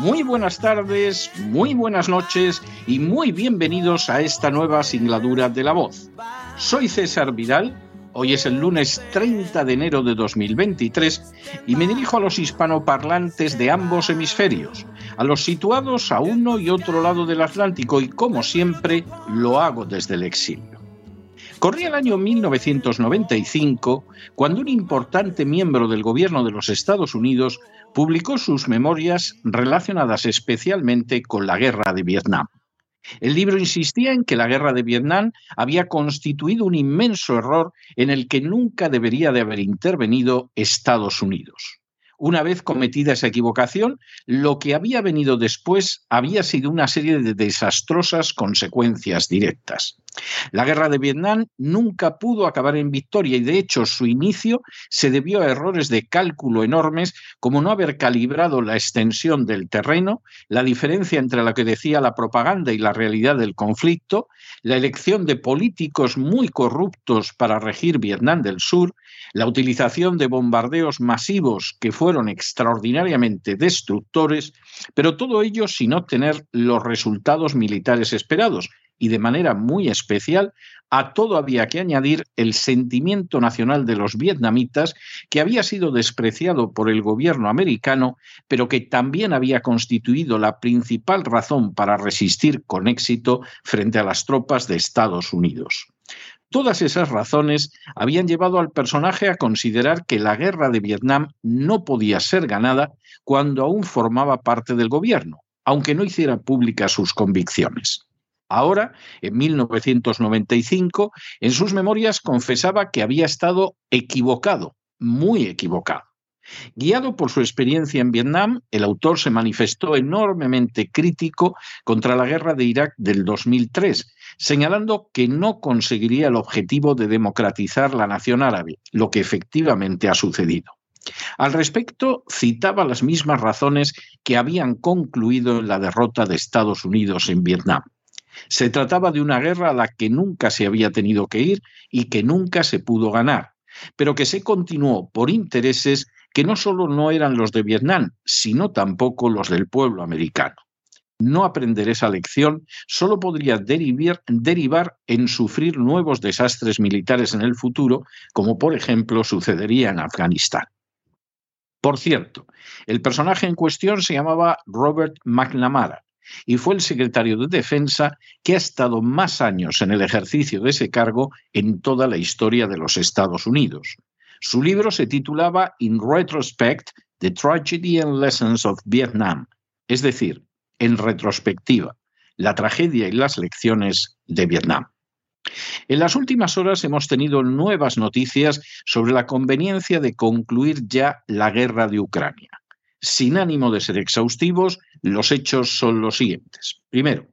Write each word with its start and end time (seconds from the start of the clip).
muy 0.00 0.22
buenas 0.22 0.58
tardes, 0.58 1.30
muy 1.50 1.74
buenas 1.74 2.08
noches 2.08 2.62
y 2.86 2.98
muy 2.98 3.32
bienvenidos 3.32 4.08
a 4.08 4.22
esta 4.22 4.50
nueva 4.50 4.82
singladura 4.82 5.50
de 5.50 5.62
la 5.62 5.72
voz. 5.72 6.10
Soy 6.56 6.88
César 6.88 7.32
Vidal, 7.32 7.76
hoy 8.14 8.32
es 8.32 8.46
el 8.46 8.58
lunes 8.58 9.02
30 9.12 9.62
de 9.62 9.72
enero 9.74 10.02
de 10.02 10.14
2023 10.14 11.34
y 11.66 11.76
me 11.76 11.86
dirijo 11.86 12.16
a 12.16 12.20
los 12.20 12.38
hispanoparlantes 12.38 13.58
de 13.58 13.70
ambos 13.70 14.08
hemisferios, 14.08 14.86
a 15.18 15.24
los 15.24 15.44
situados 15.44 16.10
a 16.12 16.20
uno 16.20 16.58
y 16.58 16.70
otro 16.70 17.02
lado 17.02 17.26
del 17.26 17.42
Atlántico 17.42 18.00
y 18.00 18.08
como 18.08 18.42
siempre 18.42 19.04
lo 19.28 19.60
hago 19.60 19.84
desde 19.84 20.14
el 20.14 20.22
exilio. 20.22 20.79
Corría 21.60 21.88
el 21.88 21.94
año 21.94 22.16
1995 22.16 24.04
cuando 24.34 24.62
un 24.62 24.68
importante 24.68 25.44
miembro 25.44 25.88
del 25.88 26.02
gobierno 26.02 26.42
de 26.42 26.52
los 26.52 26.70
Estados 26.70 27.14
Unidos 27.14 27.60
publicó 27.92 28.38
sus 28.38 28.66
memorias 28.66 29.36
relacionadas 29.44 30.24
especialmente 30.24 31.20
con 31.20 31.46
la 31.46 31.58
guerra 31.58 31.92
de 31.92 32.02
Vietnam. 32.02 32.46
El 33.20 33.34
libro 33.34 33.58
insistía 33.58 34.12
en 34.12 34.24
que 34.24 34.36
la 34.36 34.46
guerra 34.46 34.72
de 34.72 34.82
Vietnam 34.82 35.32
había 35.54 35.86
constituido 35.86 36.64
un 36.64 36.74
inmenso 36.74 37.36
error 37.36 37.74
en 37.94 38.08
el 38.08 38.26
que 38.26 38.40
nunca 38.40 38.88
debería 38.88 39.30
de 39.30 39.40
haber 39.40 39.60
intervenido 39.60 40.50
Estados 40.54 41.20
Unidos. 41.20 41.80
Una 42.16 42.42
vez 42.42 42.62
cometida 42.62 43.12
esa 43.12 43.26
equivocación, 43.26 43.98
lo 44.24 44.58
que 44.58 44.74
había 44.74 45.02
venido 45.02 45.36
después 45.36 46.06
había 46.08 46.42
sido 46.42 46.70
una 46.70 46.86
serie 46.86 47.18
de 47.18 47.34
desastrosas 47.34 48.32
consecuencias 48.32 49.28
directas. 49.28 49.96
La 50.52 50.64
guerra 50.64 50.88
de 50.88 50.98
Vietnam 50.98 51.46
nunca 51.58 52.18
pudo 52.18 52.46
acabar 52.46 52.76
en 52.76 52.90
victoria 52.90 53.36
y 53.36 53.40
de 53.40 53.58
hecho 53.58 53.86
su 53.86 54.06
inicio 54.06 54.62
se 54.88 55.10
debió 55.10 55.40
a 55.40 55.46
errores 55.46 55.88
de 55.88 56.06
cálculo 56.06 56.64
enormes 56.64 57.14
como 57.38 57.62
no 57.62 57.70
haber 57.70 57.96
calibrado 57.96 58.62
la 58.62 58.74
extensión 58.74 59.46
del 59.46 59.68
terreno, 59.68 60.22
la 60.48 60.62
diferencia 60.62 61.18
entre 61.18 61.42
lo 61.42 61.54
que 61.54 61.64
decía 61.64 62.00
la 62.00 62.14
propaganda 62.14 62.72
y 62.72 62.78
la 62.78 62.92
realidad 62.92 63.36
del 63.36 63.54
conflicto, 63.54 64.28
la 64.62 64.76
elección 64.76 65.26
de 65.26 65.36
políticos 65.36 66.16
muy 66.16 66.48
corruptos 66.48 67.32
para 67.32 67.58
regir 67.58 67.98
Vietnam 67.98 68.42
del 68.42 68.60
Sur, 68.60 68.94
la 69.32 69.46
utilización 69.46 70.18
de 70.18 70.26
bombardeos 70.26 71.00
masivos 71.00 71.76
que 71.80 71.92
fueron 71.92 72.28
extraordinariamente 72.28 73.54
destructores, 73.54 74.52
pero 74.94 75.16
todo 75.16 75.42
ello 75.42 75.68
sin 75.68 75.92
obtener 75.92 76.46
los 76.52 76.82
resultados 76.82 77.54
militares 77.54 78.12
esperados 78.12 78.70
y 79.00 79.08
de 79.08 79.18
manera 79.18 79.54
muy 79.54 79.88
especial, 79.88 80.52
a 80.90 81.14
todo 81.14 81.36
había 81.36 81.68
que 81.68 81.80
añadir 81.80 82.26
el 82.36 82.52
sentimiento 82.52 83.40
nacional 83.40 83.86
de 83.86 83.96
los 83.96 84.16
vietnamitas, 84.16 84.94
que 85.30 85.40
había 85.40 85.62
sido 85.62 85.90
despreciado 85.90 86.72
por 86.72 86.90
el 86.90 87.00
gobierno 87.00 87.48
americano, 87.48 88.18
pero 88.46 88.68
que 88.68 88.80
también 88.80 89.32
había 89.32 89.62
constituido 89.62 90.38
la 90.38 90.60
principal 90.60 91.24
razón 91.24 91.74
para 91.74 91.96
resistir 91.96 92.62
con 92.66 92.88
éxito 92.88 93.40
frente 93.64 93.98
a 93.98 94.04
las 94.04 94.26
tropas 94.26 94.68
de 94.68 94.76
Estados 94.76 95.32
Unidos. 95.32 95.86
Todas 96.50 96.82
esas 96.82 97.08
razones 97.08 97.72
habían 97.94 98.26
llevado 98.26 98.58
al 98.58 98.70
personaje 98.70 99.30
a 99.30 99.36
considerar 99.36 100.04
que 100.04 100.18
la 100.18 100.34
guerra 100.36 100.68
de 100.68 100.80
Vietnam 100.80 101.28
no 101.42 101.84
podía 101.84 102.18
ser 102.18 102.48
ganada 102.48 102.92
cuando 103.22 103.62
aún 103.62 103.84
formaba 103.84 104.42
parte 104.42 104.74
del 104.74 104.88
gobierno, 104.88 105.38
aunque 105.64 105.94
no 105.94 106.02
hiciera 106.02 106.38
públicas 106.38 106.90
sus 106.90 107.14
convicciones. 107.14 108.09
Ahora, 108.50 108.92
en 109.22 109.38
1995, 109.38 111.12
en 111.40 111.52
sus 111.52 111.72
memorias 111.72 112.20
confesaba 112.20 112.90
que 112.90 113.02
había 113.02 113.24
estado 113.24 113.76
equivocado, 113.90 114.76
muy 114.98 115.46
equivocado. 115.46 116.02
Guiado 116.74 117.14
por 117.14 117.30
su 117.30 117.40
experiencia 117.40 118.00
en 118.00 118.10
Vietnam, 118.10 118.60
el 118.72 118.82
autor 118.82 119.20
se 119.20 119.30
manifestó 119.30 119.94
enormemente 119.94 120.90
crítico 120.90 121.54
contra 121.84 122.16
la 122.16 122.26
guerra 122.26 122.54
de 122.54 122.64
Irak 122.64 122.94
del 122.96 123.24
2003, 123.24 124.12
señalando 124.36 125.10
que 125.12 125.28
no 125.28 125.60
conseguiría 125.60 126.26
el 126.26 126.34
objetivo 126.34 126.96
de 126.96 127.06
democratizar 127.06 127.94
la 127.94 128.08
nación 128.08 128.42
árabe, 128.42 128.80
lo 128.90 129.10
que 129.10 129.20
efectivamente 129.20 130.08
ha 130.08 130.14
sucedido. 130.14 130.72
Al 131.38 131.52
respecto, 131.52 132.24
citaba 132.28 132.84
las 132.84 133.04
mismas 133.04 133.40
razones 133.40 133.94
que 134.24 134.36
habían 134.36 134.74
concluido 134.74 135.60
en 135.60 135.68
la 135.68 135.78
derrota 135.78 136.26
de 136.26 136.34
Estados 136.34 136.84
Unidos 136.84 137.28
en 137.28 137.44
Vietnam. 137.44 137.82
Se 138.48 138.70
trataba 138.70 139.12
de 139.12 139.20
una 139.20 139.40
guerra 139.40 139.70
a 139.70 139.74
la 139.74 139.88
que 139.88 140.10
nunca 140.10 140.50
se 140.50 140.66
había 140.66 140.90
tenido 140.90 141.26
que 141.26 141.40
ir 141.40 141.62
y 141.90 142.04
que 142.04 142.22
nunca 142.22 142.62
se 142.62 142.78
pudo 142.78 143.10
ganar, 143.10 143.52
pero 143.96 144.14
que 144.14 144.26
se 144.26 144.42
continuó 144.42 145.10
por 145.10 145.30
intereses 145.30 146.06
que 146.32 146.44
no 146.44 146.56
solo 146.56 146.88
no 146.88 147.10
eran 147.10 147.36
los 147.36 147.52
de 147.52 147.62
Vietnam, 147.62 148.12
sino 148.24 148.70
tampoco 148.70 149.28
los 149.28 149.48
del 149.48 149.68
pueblo 149.68 150.02
americano. 150.02 150.56
No 151.18 151.44
aprender 151.44 151.88
esa 151.88 152.08
lección 152.08 152.66
solo 152.86 153.20
podría 153.20 153.58
derivar, 153.58 154.22
derivar, 154.26 154.96
en 155.06 155.28
sufrir 155.28 155.76
nuevos 155.76 156.20
desastres 156.20 156.80
militares 156.80 157.34
en 157.34 157.42
el 157.42 157.54
futuro, 157.54 158.04
como 158.32 158.58
por 158.58 158.74
ejemplo 158.74 159.22
sucedería 159.22 159.90
en 159.90 159.98
Afganistán. 159.98 160.64
Por 161.82 161.98
cierto, 161.98 162.46
el 162.86 163.02
personaje 163.02 163.46
en 163.46 163.54
cuestión 163.54 164.02
se 164.02 164.14
llamaba 164.14 164.58
Robert 164.66 165.16
McNamara 165.24 166.04
y 166.46 166.56
fue 166.56 166.74
el 166.74 166.80
secretario 166.80 167.36
de 167.36 167.46
Defensa 167.48 168.18
que 168.42 168.54
ha 168.54 168.56
estado 168.56 169.02
más 169.02 169.40
años 169.40 169.82
en 169.82 169.90
el 169.90 170.02
ejercicio 170.02 170.60
de 170.60 170.70
ese 170.70 170.90
cargo 170.90 171.30
en 171.52 171.80
toda 171.80 172.06
la 172.06 172.16
historia 172.16 172.66
de 172.66 172.78
los 172.78 172.96
Estados 172.96 173.46
Unidos. 173.46 173.96
Su 174.40 174.62
libro 174.62 174.90
se 174.90 175.06
titulaba 175.06 175.74
In 175.78 176.00
Retrospect, 176.00 176.90
The 177.18 177.30
Tragedy 177.32 178.00
and 178.00 178.18
Lessons 178.18 178.64
of 178.64 178.80
Vietnam, 178.84 179.46
es 179.88 180.02
decir, 180.02 180.42
en 180.78 180.96
retrospectiva, 180.96 181.96
la 182.36 182.54
tragedia 182.54 183.08
y 183.08 183.12
las 183.12 183.36
lecciones 183.36 184.16
de 184.26 184.46
Vietnam. 184.46 184.86
En 185.88 185.98
las 185.98 186.16
últimas 186.16 186.56
horas 186.56 186.84
hemos 186.84 187.08
tenido 187.08 187.42
nuevas 187.42 187.98
noticias 187.98 188.60
sobre 188.86 189.12
la 189.12 189.26
conveniencia 189.26 190.00
de 190.00 190.14
concluir 190.14 190.86
ya 190.86 191.24
la 191.26 191.50
guerra 191.50 191.86
de 191.88 192.00
Ucrania. 192.00 192.59
Sin 193.00 193.38
ánimo 193.38 193.70
de 193.70 193.80
ser 193.80 193.98
exhaustivos, 193.98 194.78
los 195.02 195.32
hechos 195.32 195.78
son 195.78 196.00
los 196.00 196.18
siguientes. 196.18 196.82
Primero, 196.90 197.26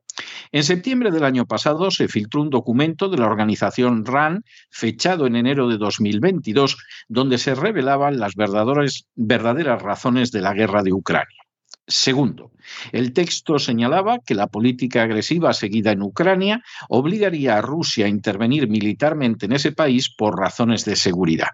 en 0.52 0.64
septiembre 0.64 1.12
del 1.12 1.24
año 1.24 1.46
pasado 1.46 1.92
se 1.92 2.08
filtró 2.08 2.42
un 2.42 2.50
documento 2.50 3.10
de 3.10 3.18
la 3.18 3.28
organización 3.28 4.06
RAN, 4.06 4.44
fechado 4.72 5.28
en 5.28 5.36
enero 5.36 5.68
de 5.68 5.78
2022, 5.78 6.78
donde 7.08 7.38
se 7.38 7.54
revelaban 7.54 8.20
las 8.20 8.34
verdaderas, 8.36 9.82
razones 9.82 10.32
de 10.32 10.42
la 10.42 10.54
guerra 10.54 10.84
de 10.84 10.94
Ucrania. 10.94 11.38
Segundo, 11.90 12.52
el 12.92 13.14
texto 13.14 13.60
señalaba 13.60 14.20
que 14.20 14.36
la 14.36 14.48
política 14.48 15.04
agresiva 15.04 15.54
seguida 15.54 15.92
en 15.92 16.02
Ucrania 16.02 16.62
obligaría 16.90 17.58
a 17.58 17.62
Rusia 17.62 18.06
a 18.06 18.10
intervenir 18.10 18.68
militarmente 18.68 19.46
en 19.46 19.54
ese 19.54 19.72
país 19.72 20.14
por 20.14 20.38
razones 20.38 20.84
de 20.84 20.98
seguridad. 20.98 21.50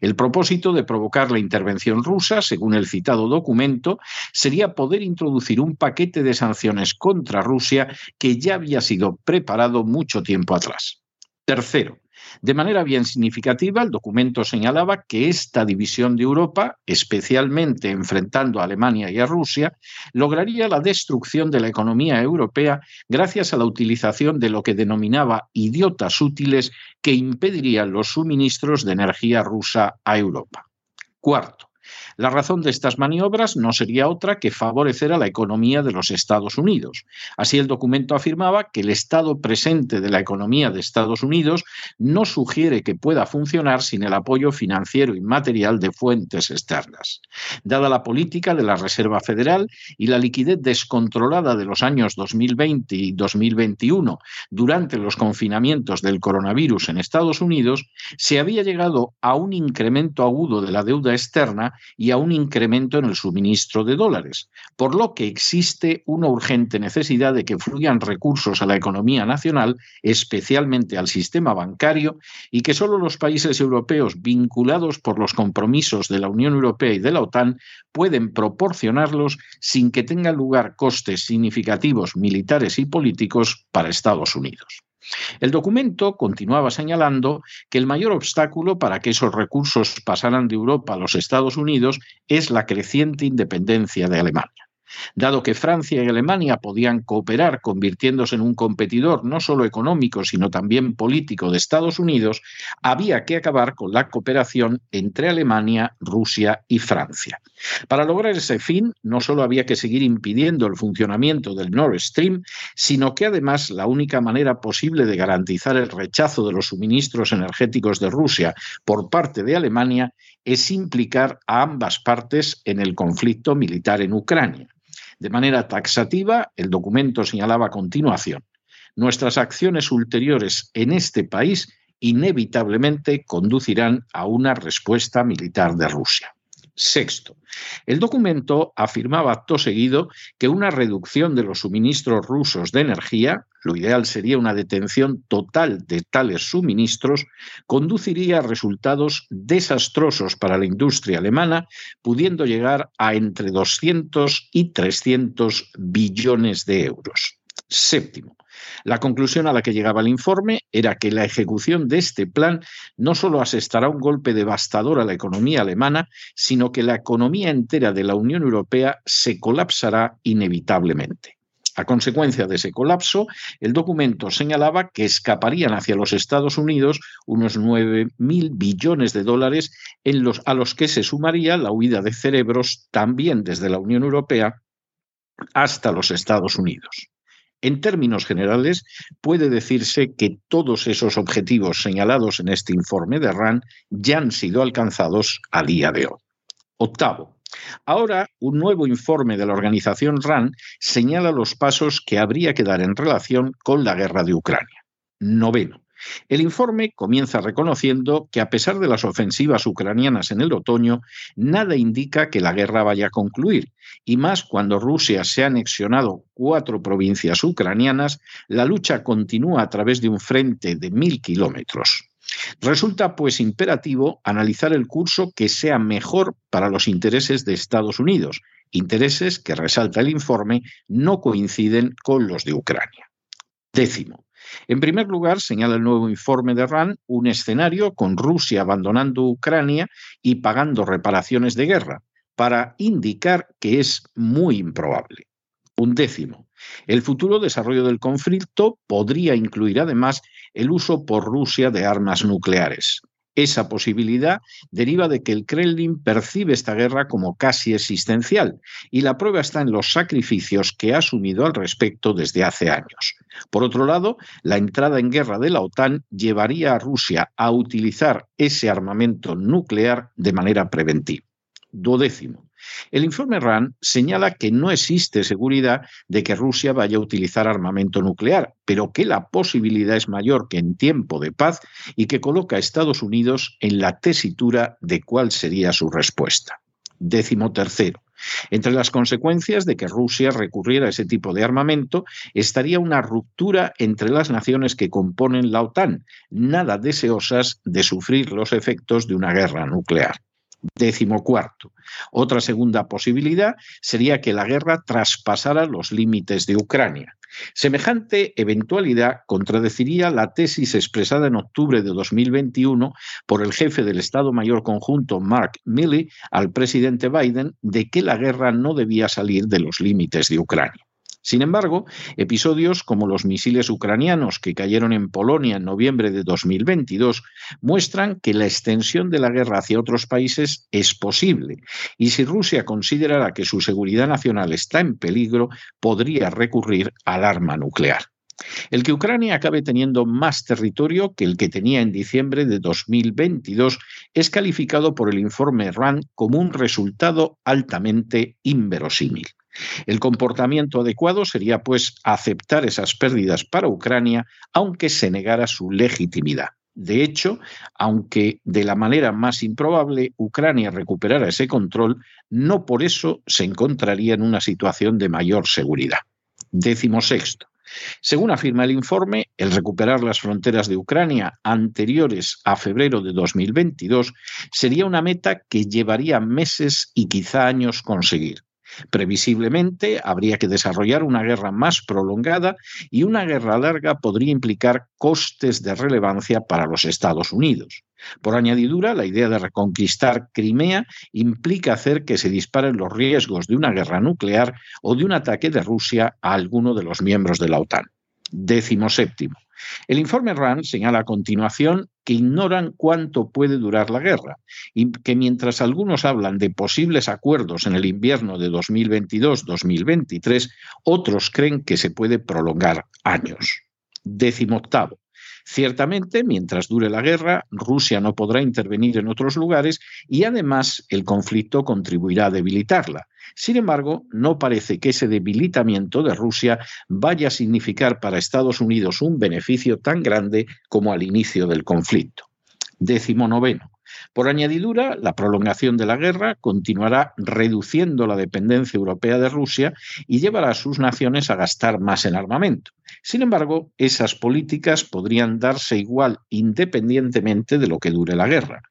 El 0.00 0.16
propósito 0.16 0.72
de 0.72 0.84
provocar 0.84 1.30
la 1.30 1.38
intervención 1.38 2.04
rusa, 2.04 2.42
según 2.42 2.74
el 2.74 2.86
citado 2.86 3.28
documento, 3.28 3.98
sería 4.32 4.74
poder 4.74 5.02
introducir 5.02 5.60
un 5.60 5.76
paquete 5.76 6.22
de 6.22 6.34
sanciones 6.34 6.94
contra 6.94 7.42
Rusia 7.42 7.88
que 8.18 8.38
ya 8.38 8.54
había 8.54 8.80
sido 8.80 9.16
preparado 9.24 9.84
mucho 9.84 10.22
tiempo 10.22 10.54
atrás. 10.54 11.02
Tercero, 11.44 11.98
De 12.42 12.54
manera 12.54 12.82
bien 12.84 13.04
significativa, 13.04 13.82
el 13.82 13.90
documento 13.90 14.44
señalaba 14.44 15.02
que 15.02 15.28
esta 15.28 15.64
división 15.64 16.16
de 16.16 16.24
Europa, 16.24 16.78
especialmente 16.86 17.90
enfrentando 17.90 18.60
a 18.60 18.64
Alemania 18.64 19.10
y 19.10 19.18
a 19.18 19.26
Rusia, 19.26 19.76
lograría 20.12 20.68
la 20.68 20.80
destrucción 20.80 21.50
de 21.50 21.60
la 21.60 21.68
economía 21.68 22.20
europea 22.22 22.80
gracias 23.08 23.52
a 23.52 23.56
la 23.56 23.64
utilización 23.64 24.38
de 24.38 24.50
lo 24.50 24.62
que 24.62 24.74
denominaba 24.74 25.48
idiotas 25.52 26.20
útiles 26.20 26.72
que 27.00 27.12
impedirían 27.12 27.92
los 27.92 28.08
suministros 28.08 28.84
de 28.84 28.92
energía 28.92 29.42
rusa 29.42 29.94
a 30.04 30.18
Europa. 30.18 30.66
Cuarto, 31.20 31.70
la 32.16 32.30
razón 32.30 32.62
de 32.62 32.70
estas 32.70 32.98
maniobras 32.98 33.56
no 33.56 33.72
sería 33.72 34.08
otra 34.08 34.38
que 34.38 34.50
favorecer 34.50 35.12
a 35.12 35.18
la 35.18 35.26
economía 35.26 35.82
de 35.82 35.92
los 35.92 36.10
Estados 36.10 36.58
Unidos. 36.58 37.04
Así 37.36 37.58
el 37.58 37.66
documento 37.66 38.14
afirmaba 38.14 38.70
que 38.72 38.80
el 38.80 38.90
estado 38.90 39.40
presente 39.40 40.00
de 40.00 40.10
la 40.10 40.20
economía 40.20 40.70
de 40.70 40.80
Estados 40.80 41.22
Unidos 41.22 41.64
no 41.98 42.24
sugiere 42.24 42.82
que 42.82 42.94
pueda 42.94 43.26
funcionar 43.26 43.82
sin 43.82 44.02
el 44.02 44.14
apoyo 44.14 44.52
financiero 44.52 45.14
y 45.14 45.20
material 45.20 45.78
de 45.78 45.92
fuentes 45.92 46.50
externas. 46.50 47.20
Dada 47.62 47.88
la 47.88 48.02
política 48.02 48.54
de 48.54 48.62
la 48.62 48.76
Reserva 48.76 49.20
Federal 49.20 49.68
y 49.98 50.06
la 50.06 50.18
liquidez 50.18 50.58
descontrolada 50.60 51.56
de 51.56 51.64
los 51.64 51.82
años 51.82 52.14
2020 52.16 52.94
y 52.96 53.12
2021 53.12 54.18
durante 54.50 54.98
los 54.98 55.16
confinamientos 55.16 56.02
del 56.02 56.20
coronavirus 56.20 56.88
en 56.88 56.98
Estados 56.98 57.40
Unidos, 57.40 57.84
se 58.16 58.38
había 58.38 58.62
llegado 58.62 59.14
a 59.20 59.34
un 59.34 59.52
incremento 59.52 60.22
agudo 60.22 60.60
de 60.60 60.72
la 60.72 60.82
deuda 60.82 61.12
externa 61.12 61.73
y 61.96 62.10
a 62.10 62.16
un 62.16 62.32
incremento 62.32 62.98
en 62.98 63.06
el 63.06 63.14
suministro 63.14 63.84
de 63.84 63.96
dólares, 63.96 64.50
por 64.76 64.94
lo 64.94 65.14
que 65.14 65.26
existe 65.26 66.02
una 66.06 66.28
urgente 66.28 66.78
necesidad 66.78 67.34
de 67.34 67.44
que 67.44 67.58
fluyan 67.58 68.00
recursos 68.00 68.62
a 68.62 68.66
la 68.66 68.76
economía 68.76 69.26
nacional, 69.26 69.76
especialmente 70.02 70.98
al 70.98 71.08
sistema 71.08 71.54
bancario, 71.54 72.18
y 72.50 72.62
que 72.62 72.74
solo 72.74 72.98
los 72.98 73.16
países 73.16 73.60
europeos 73.60 74.20
vinculados 74.20 74.98
por 74.98 75.18
los 75.18 75.34
compromisos 75.34 76.08
de 76.08 76.18
la 76.18 76.28
Unión 76.28 76.54
Europea 76.54 76.92
y 76.92 76.98
de 76.98 77.12
la 77.12 77.22
OTAN 77.22 77.58
pueden 77.92 78.32
proporcionarlos 78.32 79.38
sin 79.60 79.90
que 79.90 80.02
tengan 80.02 80.36
lugar 80.36 80.76
costes 80.76 81.24
significativos 81.24 82.16
militares 82.16 82.78
y 82.78 82.86
políticos 82.86 83.66
para 83.72 83.88
Estados 83.88 84.36
Unidos. 84.36 84.83
El 85.40 85.50
documento 85.50 86.16
continuaba 86.16 86.70
señalando 86.70 87.42
que 87.70 87.78
el 87.78 87.86
mayor 87.86 88.12
obstáculo 88.12 88.78
para 88.78 89.00
que 89.00 89.10
esos 89.10 89.34
recursos 89.34 90.00
pasaran 90.04 90.48
de 90.48 90.54
Europa 90.54 90.94
a 90.94 90.98
los 90.98 91.14
Estados 91.14 91.56
Unidos 91.56 91.98
es 92.28 92.50
la 92.50 92.66
creciente 92.66 93.26
independencia 93.26 94.08
de 94.08 94.20
Alemania. 94.20 94.63
Dado 95.14 95.42
que 95.42 95.54
Francia 95.54 96.02
y 96.02 96.08
Alemania 96.08 96.58
podían 96.58 97.00
cooperar 97.00 97.60
convirtiéndose 97.60 98.34
en 98.34 98.40
un 98.40 98.54
competidor 98.54 99.24
no 99.24 99.40
solo 99.40 99.64
económico, 99.64 100.24
sino 100.24 100.50
también 100.50 100.94
político 100.94 101.50
de 101.50 101.58
Estados 101.58 101.98
Unidos, 101.98 102.42
había 102.82 103.24
que 103.24 103.36
acabar 103.36 103.74
con 103.74 103.92
la 103.92 104.08
cooperación 104.08 104.80
entre 104.92 105.28
Alemania, 105.28 105.96
Rusia 106.00 106.62
y 106.68 106.78
Francia. 106.78 107.40
Para 107.88 108.04
lograr 108.04 108.36
ese 108.36 108.58
fin, 108.58 108.92
no 109.02 109.20
solo 109.20 109.42
había 109.42 109.66
que 109.66 109.76
seguir 109.76 110.02
impidiendo 110.02 110.66
el 110.66 110.76
funcionamiento 110.76 111.54
del 111.54 111.70
Nord 111.70 111.98
Stream, 112.00 112.42
sino 112.74 113.14
que 113.14 113.26
además 113.26 113.70
la 113.70 113.86
única 113.86 114.20
manera 114.20 114.60
posible 114.60 115.06
de 115.06 115.16
garantizar 115.16 115.76
el 115.76 115.88
rechazo 115.88 116.46
de 116.46 116.52
los 116.52 116.66
suministros 116.66 117.32
energéticos 117.32 118.00
de 118.00 118.10
Rusia 118.10 118.54
por 118.84 119.10
parte 119.10 119.42
de 119.42 119.56
Alemania 119.56 120.12
es 120.44 120.70
implicar 120.70 121.38
a 121.46 121.62
ambas 121.62 121.98
partes 121.98 122.60
en 122.64 122.80
el 122.80 122.94
conflicto 122.94 123.54
militar 123.54 124.00
en 124.02 124.12
Ucrania. 124.12 124.68
De 125.24 125.30
manera 125.30 125.66
taxativa, 125.68 126.52
el 126.54 126.68
documento 126.68 127.24
señalaba 127.24 127.68
a 127.68 127.70
continuación, 127.70 128.44
nuestras 128.94 129.38
acciones 129.38 129.90
ulteriores 129.90 130.70
en 130.74 130.92
este 130.92 131.24
país 131.24 131.72
inevitablemente 131.98 133.24
conducirán 133.24 134.04
a 134.12 134.26
una 134.26 134.52
respuesta 134.52 135.24
militar 135.24 135.76
de 135.76 135.88
Rusia. 135.88 136.36
Sexto, 136.74 137.38
el 137.86 138.00
documento 138.00 138.74
afirmaba 138.76 139.32
acto 139.32 139.56
seguido 139.56 140.10
que 140.36 140.48
una 140.48 140.68
reducción 140.68 141.34
de 141.34 141.44
los 141.44 141.60
suministros 141.60 142.26
rusos 142.26 142.70
de 142.70 142.82
energía, 142.82 143.46
lo 143.64 143.76
ideal 143.76 144.06
sería 144.06 144.38
una 144.38 144.54
detención 144.54 145.24
total 145.26 145.86
de 145.86 146.02
tales 146.02 146.42
suministros, 146.42 147.26
conduciría 147.66 148.38
a 148.38 148.42
resultados 148.42 149.26
desastrosos 149.30 150.36
para 150.36 150.58
la 150.58 150.66
industria 150.66 151.18
alemana, 151.18 151.66
pudiendo 152.02 152.44
llegar 152.44 152.90
a 152.98 153.14
entre 153.14 153.50
200 153.50 154.48
y 154.52 154.72
300 154.72 155.72
billones 155.78 156.64
de 156.66 156.84
euros. 156.84 157.38
Séptimo, 157.66 158.36
la 158.84 159.00
conclusión 159.00 159.46
a 159.46 159.52
la 159.52 159.62
que 159.62 159.72
llegaba 159.72 160.02
el 160.02 160.08
informe 160.08 160.60
era 160.70 160.96
que 160.96 161.10
la 161.10 161.24
ejecución 161.24 161.88
de 161.88 161.98
este 161.98 162.26
plan 162.26 162.60
no 162.96 163.14
solo 163.14 163.40
asestará 163.40 163.88
un 163.88 163.98
golpe 163.98 164.34
devastador 164.34 165.00
a 165.00 165.04
la 165.04 165.14
economía 165.14 165.62
alemana, 165.62 166.08
sino 166.34 166.70
que 166.70 166.82
la 166.82 166.96
economía 166.96 167.50
entera 167.50 167.92
de 167.92 168.04
la 168.04 168.14
Unión 168.14 168.42
Europea 168.42 169.00
se 169.06 169.40
colapsará 169.40 170.18
inevitablemente. 170.22 171.38
A 171.76 171.84
consecuencia 171.84 172.46
de 172.46 172.56
ese 172.56 172.70
colapso, 172.70 173.26
el 173.60 173.72
documento 173.72 174.30
señalaba 174.30 174.90
que 174.90 175.04
escaparían 175.04 175.74
hacia 175.74 175.96
los 175.96 176.12
Estados 176.12 176.56
Unidos 176.56 177.00
unos 177.26 177.58
9.000 177.58 178.50
billones 178.52 179.12
de 179.12 179.24
dólares 179.24 179.72
a 180.44 180.54
los 180.54 180.74
que 180.74 180.88
se 180.88 181.02
sumaría 181.02 181.56
la 181.56 181.72
huida 181.72 182.00
de 182.00 182.12
cerebros 182.12 182.88
también 182.90 183.42
desde 183.42 183.68
la 183.68 183.78
Unión 183.78 184.04
Europea 184.04 184.62
hasta 185.52 185.90
los 185.90 186.10
Estados 186.10 186.56
Unidos. 186.56 187.08
En 187.60 187.80
términos 187.80 188.26
generales, 188.26 188.84
puede 189.20 189.48
decirse 189.48 190.14
que 190.14 190.38
todos 190.48 190.86
esos 190.86 191.16
objetivos 191.16 191.80
señalados 191.82 192.38
en 192.40 192.48
este 192.48 192.74
informe 192.74 193.18
de 193.18 193.32
RAN 193.32 193.62
ya 193.88 194.18
han 194.18 194.32
sido 194.32 194.62
alcanzados 194.62 195.40
a 195.50 195.62
día 195.62 195.90
de 195.90 196.06
hoy. 196.06 196.18
Octavo, 196.76 197.33
Ahora, 197.86 198.26
un 198.40 198.58
nuevo 198.58 198.86
informe 198.86 199.36
de 199.36 199.46
la 199.46 199.52
organización 199.52 200.20
RAN 200.20 200.52
señala 200.80 201.32
los 201.32 201.54
pasos 201.54 202.00
que 202.04 202.18
habría 202.18 202.54
que 202.54 202.64
dar 202.64 202.80
en 202.80 202.96
relación 202.96 203.52
con 203.62 203.84
la 203.84 203.94
guerra 203.94 204.24
de 204.24 204.34
Ucrania. 204.34 204.84
Noveno. 205.20 205.84
El 206.28 206.40
informe 206.40 206.92
comienza 206.94 207.40
reconociendo 207.40 208.28
que 208.30 208.40
a 208.40 208.50
pesar 208.50 208.78
de 208.78 208.88
las 208.88 209.04
ofensivas 209.04 209.66
ucranianas 209.66 210.30
en 210.30 210.40
el 210.40 210.52
otoño, 210.52 211.00
nada 211.36 211.76
indica 211.76 212.30
que 212.30 212.40
la 212.40 212.52
guerra 212.52 212.82
vaya 212.82 213.06
a 213.06 213.10
concluir, 213.10 213.72
y 214.04 214.16
más 214.16 214.44
cuando 214.44 214.78
Rusia 214.78 215.24
se 215.24 215.44
ha 215.44 215.46
anexionado 215.46 216.24
cuatro 216.34 216.82
provincias 216.82 217.42
ucranianas, 217.42 218.20
la 218.48 218.64
lucha 218.64 219.02
continúa 219.02 219.62
a 219.62 219.70
través 219.70 220.00
de 220.00 220.08
un 220.08 220.20
frente 220.20 220.76
de 220.76 220.90
mil 220.90 221.20
kilómetros. 221.20 222.08
Resulta 222.60 223.16
pues 223.16 223.40
imperativo 223.40 224.20
analizar 224.24 224.72
el 224.72 224.86
curso 224.86 225.32
que 225.34 225.48
sea 225.48 225.78
mejor 225.78 226.36
para 226.50 226.68
los 226.68 226.88
intereses 226.88 227.44
de 227.44 227.54
Estados 227.54 227.98
Unidos, 228.00 228.42
intereses 228.70 229.38
que, 229.38 229.54
resalta 229.54 230.00
el 230.00 230.08
informe, 230.08 230.62
no 230.88 231.20
coinciden 231.20 231.94
con 232.02 232.26
los 232.26 232.44
de 232.44 232.52
Ucrania. 232.52 233.10
Décimo, 233.72 234.24
en 234.68 234.80
primer 234.80 235.08
lugar, 235.08 235.40
señala 235.40 235.76
el 235.76 235.82
nuevo 235.82 236.08
informe 236.08 236.54
de 236.54 236.66
RAN 236.66 236.96
un 237.06 237.26
escenario 237.26 237.94
con 237.94 238.16
Rusia 238.16 238.60
abandonando 238.60 239.22
Ucrania 239.22 239.88
y 240.22 240.36
pagando 240.36 240.84
reparaciones 240.84 241.54
de 241.54 241.66
guerra, 241.66 242.02
para 242.34 242.74
indicar 242.78 243.48
que 243.60 243.80
es 243.80 244.02
muy 244.14 244.58
improbable. 244.58 245.26
Un 245.76 245.94
décimo. 245.94 246.48
El 246.86 247.02
futuro 247.02 247.38
desarrollo 247.38 247.84
del 247.84 247.98
conflicto 247.98 248.78
podría 248.86 249.34
incluir 249.34 249.80
además 249.80 250.22
el 250.54 250.70
uso 250.70 251.04
por 251.04 251.24
Rusia 251.24 251.70
de 251.70 251.84
armas 251.84 252.24
nucleares. 252.24 253.02
Esa 253.36 253.68
posibilidad 253.68 254.40
deriva 254.70 255.08
de 255.08 255.24
que 255.24 255.32
el 255.32 255.44
Kremlin 255.44 256.00
percibe 256.00 256.52
esta 256.52 256.74
guerra 256.74 257.08
como 257.08 257.34
casi 257.34 257.74
existencial 257.74 258.60
y 258.92 259.00
la 259.00 259.18
prueba 259.18 259.40
está 259.40 259.60
en 259.60 259.72
los 259.72 259.92
sacrificios 259.92 260.72
que 260.72 260.94
ha 260.94 260.98
asumido 260.98 261.44
al 261.44 261.54
respecto 261.54 262.12
desde 262.12 262.44
hace 262.44 262.70
años. 262.70 263.16
Por 263.50 263.64
otro 263.64 263.86
lado, 263.86 264.18
la 264.44 264.56
entrada 264.56 265.00
en 265.00 265.10
guerra 265.10 265.40
de 265.40 265.50
la 265.50 265.60
OTAN 265.60 266.04
llevaría 266.10 266.74
a 266.74 266.78
Rusia 266.78 267.32
a 267.36 267.50
utilizar 267.50 268.26
ese 268.38 268.70
armamento 268.70 269.34
nuclear 269.34 270.10
de 270.14 270.32
manera 270.32 270.70
preventiva. 270.70 271.26
Duodécimo. 271.72 272.43
El 272.90 273.04
informe 273.04 273.40
RAN 273.40 273.74
señala 273.80 274.34
que 274.34 274.50
no 274.50 274.70
existe 274.70 275.24
seguridad 275.24 275.82
de 276.08 276.22
que 276.22 276.34
Rusia 276.34 276.72
vaya 276.72 276.96
a 276.96 277.00
utilizar 277.00 277.48
armamento 277.48 278.02
nuclear, 278.02 278.54
pero 278.64 278.92
que 278.92 279.04
la 279.04 279.28
posibilidad 279.28 279.96
es 279.96 280.08
mayor 280.08 280.48
que 280.48 280.58
en 280.58 280.76
tiempo 280.76 281.20
de 281.20 281.32
paz 281.32 281.60
y 281.96 282.06
que 282.06 282.20
coloca 282.20 282.56
a 282.56 282.58
Estados 282.58 283.02
Unidos 283.02 283.56
en 283.60 283.78
la 283.78 283.98
tesitura 283.98 284.78
de 284.80 285.02
cuál 285.02 285.30
sería 285.30 285.72
su 285.72 285.90
respuesta. 285.90 286.60
Décimo 286.98 287.52
tercero. 287.52 288.00
Entre 288.50 288.72
las 288.72 288.90
consecuencias 288.90 289.66
de 289.66 289.76
que 289.76 289.88
Rusia 289.88 290.30
recurriera 290.30 290.86
a 290.86 290.90
ese 290.90 291.04
tipo 291.04 291.34
de 291.34 291.44
armamento 291.44 292.04
estaría 292.32 292.78
una 292.78 293.02
ruptura 293.02 293.74
entre 293.78 294.08
las 294.08 294.30
naciones 294.30 294.76
que 294.76 294.90
componen 294.90 295.52
la 295.52 295.62
OTAN, 295.62 296.04
nada 296.30 296.78
deseosas 296.78 297.60
de 297.64 297.82
sufrir 297.82 298.32
los 298.32 298.52
efectos 298.52 299.06
de 299.06 299.14
una 299.14 299.32
guerra 299.32 299.66
nuclear. 299.66 300.20
Décimo 300.74 301.22
cuarto. 301.22 301.72
Otra 302.10 302.40
segunda 302.40 302.88
posibilidad 302.88 303.54
sería 303.80 304.20
que 304.20 304.32
la 304.32 304.44
guerra 304.44 304.82
traspasara 304.84 305.66
los 305.66 305.92
límites 305.92 306.46
de 306.46 306.56
Ucrania. 306.56 307.16
Semejante 307.52 308.32
eventualidad 308.40 309.20
contradeciría 309.26 310.10
la 310.10 310.34
tesis 310.34 310.74
expresada 310.74 311.26
en 311.26 311.36
octubre 311.36 311.82
de 311.82 311.90
2021 311.90 312.92
por 313.26 313.42
el 313.42 313.52
jefe 313.52 313.82
del 313.82 313.98
Estado 313.98 314.32
Mayor 314.32 314.62
Conjunto, 314.62 315.20
Mark 315.20 315.52
Milley, 315.64 316.08
al 316.30 316.52
presidente 316.52 317.08
Biden 317.08 317.56
de 317.60 317.90
que 317.90 318.02
la 318.02 318.16
guerra 318.16 318.52
no 318.52 318.74
debía 318.74 319.08
salir 319.08 319.46
de 319.46 319.58
los 319.58 319.80
límites 319.80 320.28
de 320.28 320.38
Ucrania. 320.38 320.84
Sin 321.24 321.40
embargo, 321.40 321.86
episodios 322.18 322.82
como 322.82 323.06
los 323.06 323.24
misiles 323.24 323.70
ucranianos 323.70 324.38
que 324.38 324.54
cayeron 324.54 324.92
en 324.92 325.08
Polonia 325.08 325.56
en 325.56 325.64
noviembre 325.64 326.10
de 326.10 326.22
2022 326.22 327.22
muestran 327.62 328.20
que 328.20 328.34
la 328.34 328.44
extensión 328.44 329.08
de 329.08 329.20
la 329.20 329.30
guerra 329.30 329.58
hacia 329.58 329.80
otros 329.80 330.06
países 330.06 330.68
es 330.70 330.94
posible 330.94 331.62
y 331.96 332.10
si 332.10 332.26
Rusia 332.26 332.66
considerara 332.66 333.32
que 333.32 333.46
su 333.46 333.62
seguridad 333.62 334.06
nacional 334.06 334.52
está 334.52 334.80
en 334.80 334.98
peligro, 334.98 335.48
podría 335.80 336.28
recurrir 336.28 336.92
al 337.06 337.24
arma 337.24 337.56
nuclear. 337.56 338.13
El 338.70 338.82
que 338.82 338.92
Ucrania 338.92 339.34
acabe 339.34 339.62
teniendo 339.62 340.06
más 340.06 340.44
territorio 340.44 341.14
que 341.14 341.24
el 341.24 341.36
que 341.36 341.48
tenía 341.48 341.80
en 341.80 341.92
diciembre 341.92 342.44
de 342.44 342.58
2022 342.58 343.78
es 344.12 344.30
calificado 344.30 344.94
por 344.94 345.12
el 345.12 345.18
informe 345.18 345.70
RAND 345.70 346.04
como 346.14 346.38
un 346.38 346.52
resultado 346.52 347.38
altamente 347.44 348.36
inverosímil. 348.42 349.26
El 349.86 350.00
comportamiento 350.00 350.80
adecuado 350.80 351.24
sería, 351.24 351.62
pues, 351.62 351.94
aceptar 352.02 352.64
esas 352.64 352.94
pérdidas 352.94 353.44
para 353.44 353.68
Ucrania, 353.68 354.26
aunque 354.52 354.88
se 354.88 355.10
negara 355.10 355.46
su 355.46 355.70
legitimidad. 355.70 356.48
De 356.74 357.04
hecho, 357.04 357.38
aunque 357.76 358.40
de 358.42 358.64
la 358.64 358.74
manera 358.74 359.12
más 359.12 359.44
improbable 359.44 360.12
Ucrania 360.16 360.72
recuperara 360.72 361.28
ese 361.28 361.46
control, 361.46 362.04
no 362.30 362.66
por 362.66 362.82
eso 362.82 363.22
se 363.26 363.44
encontraría 363.44 364.14
en 364.14 364.22
una 364.22 364.40
situación 364.40 364.98
de 364.98 365.08
mayor 365.08 365.46
seguridad. 365.46 365.98
Décimo 366.50 367.00
sexto. 367.00 367.46
Según 368.00 368.30
afirma 368.30 368.64
el 368.64 368.70
informe, 368.70 369.30
el 369.36 369.50
recuperar 369.50 370.02
las 370.02 370.20
fronteras 370.20 370.68
de 370.68 370.76
Ucrania 370.76 371.38
anteriores 371.42 372.40
a 372.44 372.56
febrero 372.56 373.00
de 373.00 373.12
2022 373.12 374.12
sería 374.52 374.86
una 374.86 375.02
meta 375.02 375.42
que 375.48 375.64
llevaría 375.64 376.20
meses 376.20 376.90
y 376.94 377.08
quizá 377.08 377.46
años 377.46 377.82
conseguir. 377.82 378.44
Previsiblemente, 378.90 380.00
habría 380.02 380.38
que 380.38 380.48
desarrollar 380.48 381.02
una 381.02 381.22
guerra 381.22 381.52
más 381.52 381.82
prolongada 381.82 382.56
y 382.90 383.02
una 383.02 383.24
guerra 383.24 383.58
larga 383.58 383.98
podría 383.98 384.32
implicar 384.32 384.86
costes 384.98 385.62
de 385.62 385.74
relevancia 385.74 386.40
para 386.40 386.66
los 386.66 386.84
Estados 386.84 387.32
Unidos. 387.32 387.82
Por 388.20 388.34
añadidura, 388.34 388.94
la 388.94 389.06
idea 389.06 389.28
de 389.28 389.38
reconquistar 389.38 390.28
Crimea 390.32 390.86
implica 391.12 391.72
hacer 391.72 392.04
que 392.04 392.18
se 392.18 392.28
disparen 392.28 392.76
los 392.76 392.92
riesgos 392.92 393.46
de 393.46 393.56
una 393.56 393.70
guerra 393.70 394.00
nuclear 394.00 394.54
o 394.82 394.94
de 394.94 395.04
un 395.04 395.12
ataque 395.12 395.50
de 395.50 395.62
Rusia 395.62 396.16
a 396.20 396.34
alguno 396.34 396.74
de 396.74 396.82
los 396.82 397.02
miembros 397.02 397.38
de 397.38 397.48
la 397.48 397.60
OTAN. 397.60 397.84
Décimo 398.30 398.88
séptimo. 398.88 399.36
El 399.88 399.98
informe 399.98 400.34
RAND 400.34 400.64
señala 400.64 401.00
a 401.00 401.04
continuación 401.04 401.88
que 402.04 402.14
ignoran 402.14 402.72
cuánto 402.76 403.30
puede 403.30 403.58
durar 403.58 403.90
la 403.90 404.00
guerra 404.00 404.36
y 404.74 404.92
que 404.92 405.16
mientras 405.16 405.60
algunos 405.60 406.04
hablan 406.04 406.38
de 406.38 406.50
posibles 406.50 407.08
acuerdos 407.08 407.66
en 407.66 407.74
el 407.74 407.86
invierno 407.86 408.38
de 408.38 408.50
2022-2023, 408.50 410.50
otros 410.84 411.30
creen 411.30 411.62
que 411.62 411.76
se 411.76 411.90
puede 411.90 412.18
prolongar 412.18 412.86
años. 413.04 413.62
Décimo 414.02 414.56
octavo. 414.56 414.98
Ciertamente, 415.44 416.24
mientras 416.24 416.68
dure 416.68 416.88
la 416.88 417.02
guerra, 417.02 417.44
Rusia 417.50 418.00
no 418.00 418.14
podrá 418.14 418.40
intervenir 418.40 418.96
en 418.96 419.08
otros 419.08 419.36
lugares 419.36 419.78
y 420.08 420.24
además 420.24 420.84
el 420.88 421.04
conflicto 421.04 421.64
contribuirá 421.64 422.26
a 422.26 422.30
debilitarla. 422.30 423.06
Sin 423.34 423.56
embargo, 423.56 424.04
no 424.10 424.38
parece 424.38 424.78
que 424.78 424.90
ese 424.90 425.06
debilitamiento 425.06 426.02
de 426.02 426.14
Rusia 426.14 426.58
vaya 426.88 427.28
a 427.28 427.30
significar 427.30 428.00
para 428.00 428.18
Estados 428.18 428.60
Unidos 428.60 429.02
un 429.02 429.18
beneficio 429.18 429.78
tan 429.78 430.02
grande 430.02 430.46
como 430.68 430.92
al 430.92 431.02
inicio 431.02 431.46
del 431.46 431.62
conflicto. 431.62 432.24
Décimo 432.78 433.28
noveno. 433.28 433.73
Por 434.14 434.28
añadidura, 434.28 434.96
la 434.96 435.16
prolongación 435.16 435.76
de 435.76 435.86
la 435.86 435.96
guerra 435.96 436.36
continuará 436.40 437.14
reduciendo 437.16 438.06
la 438.06 438.14
dependencia 438.14 438.78
europea 438.78 439.18
de 439.18 439.28
Rusia 439.28 439.74
y 440.06 440.20
llevará 440.20 440.50
a 440.50 440.54
sus 440.54 440.78
naciones 440.78 441.30
a 441.30 441.36
gastar 441.36 441.80
más 441.80 442.06
en 442.06 442.14
armamento. 442.14 442.70
Sin 443.02 443.22
embargo, 443.22 443.72
esas 443.76 444.14
políticas 444.14 444.84
podrían 444.84 445.40
darse 445.40 445.78
igual 445.78 446.20
independientemente 446.30 447.58
de 447.58 447.66
lo 447.66 447.80
que 447.80 447.90
dure 447.90 448.14
la 448.14 448.28
guerra. 448.28 448.62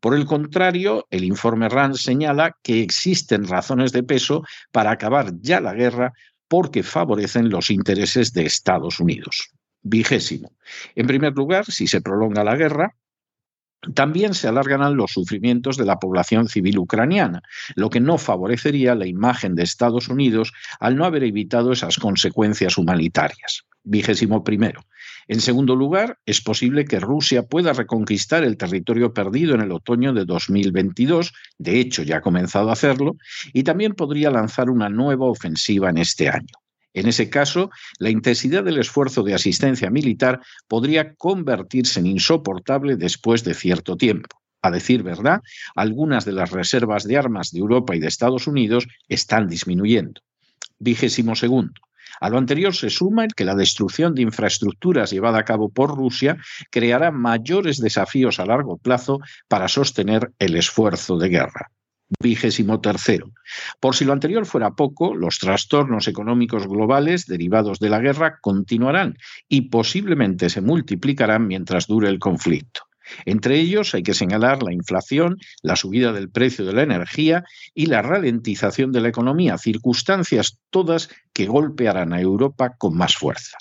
Por 0.00 0.14
el 0.14 0.26
contrario, 0.26 1.06
el 1.10 1.24
informe 1.24 1.70
RAND 1.70 1.94
señala 1.94 2.58
que 2.62 2.82
existen 2.82 3.48
razones 3.48 3.92
de 3.92 4.02
peso 4.02 4.44
para 4.70 4.90
acabar 4.90 5.32
ya 5.40 5.62
la 5.62 5.72
guerra 5.72 6.12
porque 6.46 6.82
favorecen 6.82 7.48
los 7.48 7.70
intereses 7.70 8.34
de 8.34 8.44
Estados 8.44 9.00
Unidos. 9.00 9.48
Vigésimo. 9.82 10.52
En 10.94 11.06
primer 11.06 11.32
lugar, 11.32 11.64
si 11.64 11.86
se 11.86 12.02
prolonga 12.02 12.44
la 12.44 12.56
guerra, 12.56 12.96
también 13.94 14.34
se 14.34 14.48
alargarán 14.48 14.96
los 14.96 15.12
sufrimientos 15.12 15.76
de 15.76 15.86
la 15.86 15.98
población 15.98 16.48
civil 16.48 16.78
ucraniana, 16.78 17.42
lo 17.74 17.90
que 17.90 18.00
no 18.00 18.18
favorecería 18.18 18.94
la 18.94 19.06
imagen 19.06 19.54
de 19.54 19.62
Estados 19.62 20.08
Unidos 20.08 20.52
al 20.78 20.96
no 20.96 21.04
haber 21.04 21.24
evitado 21.24 21.72
esas 21.72 21.98
consecuencias 21.98 22.76
humanitarias. 22.76 23.64
Vigésimo 23.82 24.44
primero. 24.44 24.82
En 25.26 25.40
segundo 25.40 25.74
lugar, 25.74 26.18
es 26.26 26.42
posible 26.42 26.84
que 26.84 27.00
Rusia 27.00 27.44
pueda 27.44 27.72
reconquistar 27.72 28.44
el 28.44 28.58
territorio 28.58 29.14
perdido 29.14 29.54
en 29.54 29.62
el 29.62 29.72
otoño 29.72 30.12
de 30.12 30.26
2022, 30.26 31.32
de 31.58 31.80
hecho 31.80 32.02
ya 32.02 32.18
ha 32.18 32.20
comenzado 32.20 32.68
a 32.68 32.74
hacerlo, 32.74 33.16
y 33.52 33.62
también 33.62 33.94
podría 33.94 34.30
lanzar 34.30 34.68
una 34.68 34.90
nueva 34.90 35.26
ofensiva 35.26 35.88
en 35.88 35.98
este 35.98 36.28
año. 36.28 36.59
En 36.92 37.06
ese 37.06 37.30
caso, 37.30 37.70
la 37.98 38.10
intensidad 38.10 38.64
del 38.64 38.78
esfuerzo 38.78 39.22
de 39.22 39.34
asistencia 39.34 39.90
militar 39.90 40.40
podría 40.66 41.14
convertirse 41.14 42.00
en 42.00 42.06
insoportable 42.06 42.96
después 42.96 43.44
de 43.44 43.54
cierto 43.54 43.96
tiempo. 43.96 44.40
A 44.62 44.70
decir 44.70 45.02
verdad, 45.02 45.40
algunas 45.74 46.24
de 46.24 46.32
las 46.32 46.50
reservas 46.50 47.04
de 47.04 47.16
armas 47.16 47.52
de 47.52 47.60
Europa 47.60 47.94
y 47.94 48.00
de 48.00 48.08
Estados 48.08 48.46
Unidos 48.46 48.86
están 49.08 49.48
disminuyendo. 49.48 50.20
Vigésimo 50.78 51.36
segundo. 51.36 51.80
A 52.20 52.28
lo 52.28 52.38
anterior 52.38 52.74
se 52.74 52.90
suma 52.90 53.24
el 53.24 53.34
que 53.34 53.44
la 53.44 53.54
destrucción 53.54 54.14
de 54.14 54.22
infraestructuras 54.22 55.10
llevada 55.10 55.38
a 55.38 55.44
cabo 55.44 55.70
por 55.70 55.96
Rusia 55.96 56.36
creará 56.70 57.10
mayores 57.10 57.80
desafíos 57.80 58.40
a 58.40 58.46
largo 58.46 58.76
plazo 58.76 59.20
para 59.48 59.68
sostener 59.68 60.32
el 60.38 60.56
esfuerzo 60.56 61.16
de 61.16 61.28
guerra 61.28 61.70
vigésimo 62.22 62.80
tercero. 62.80 63.32
Por 63.78 63.94
si 63.94 64.04
lo 64.04 64.12
anterior 64.12 64.46
fuera 64.46 64.72
poco, 64.72 65.14
los 65.14 65.38
trastornos 65.38 66.08
económicos 66.08 66.66
globales 66.66 67.26
derivados 67.26 67.78
de 67.78 67.90
la 67.90 68.00
guerra 68.00 68.38
continuarán 68.40 69.16
y 69.48 69.62
posiblemente 69.62 70.50
se 70.50 70.60
multiplicarán 70.60 71.46
mientras 71.46 71.86
dure 71.86 72.08
el 72.08 72.18
conflicto. 72.18 72.82
Entre 73.24 73.58
ellos 73.58 73.94
hay 73.94 74.02
que 74.02 74.14
señalar 74.14 74.62
la 74.62 74.72
inflación, 74.72 75.38
la 75.62 75.76
subida 75.76 76.12
del 76.12 76.30
precio 76.30 76.64
de 76.64 76.72
la 76.72 76.82
energía 76.82 77.44
y 77.74 77.86
la 77.86 78.02
ralentización 78.02 78.92
de 78.92 79.00
la 79.00 79.08
economía, 79.08 79.58
circunstancias 79.58 80.58
todas 80.70 81.10
que 81.32 81.46
golpearán 81.46 82.12
a 82.12 82.20
Europa 82.20 82.76
con 82.78 82.96
más 82.96 83.16
fuerza. 83.16 83.58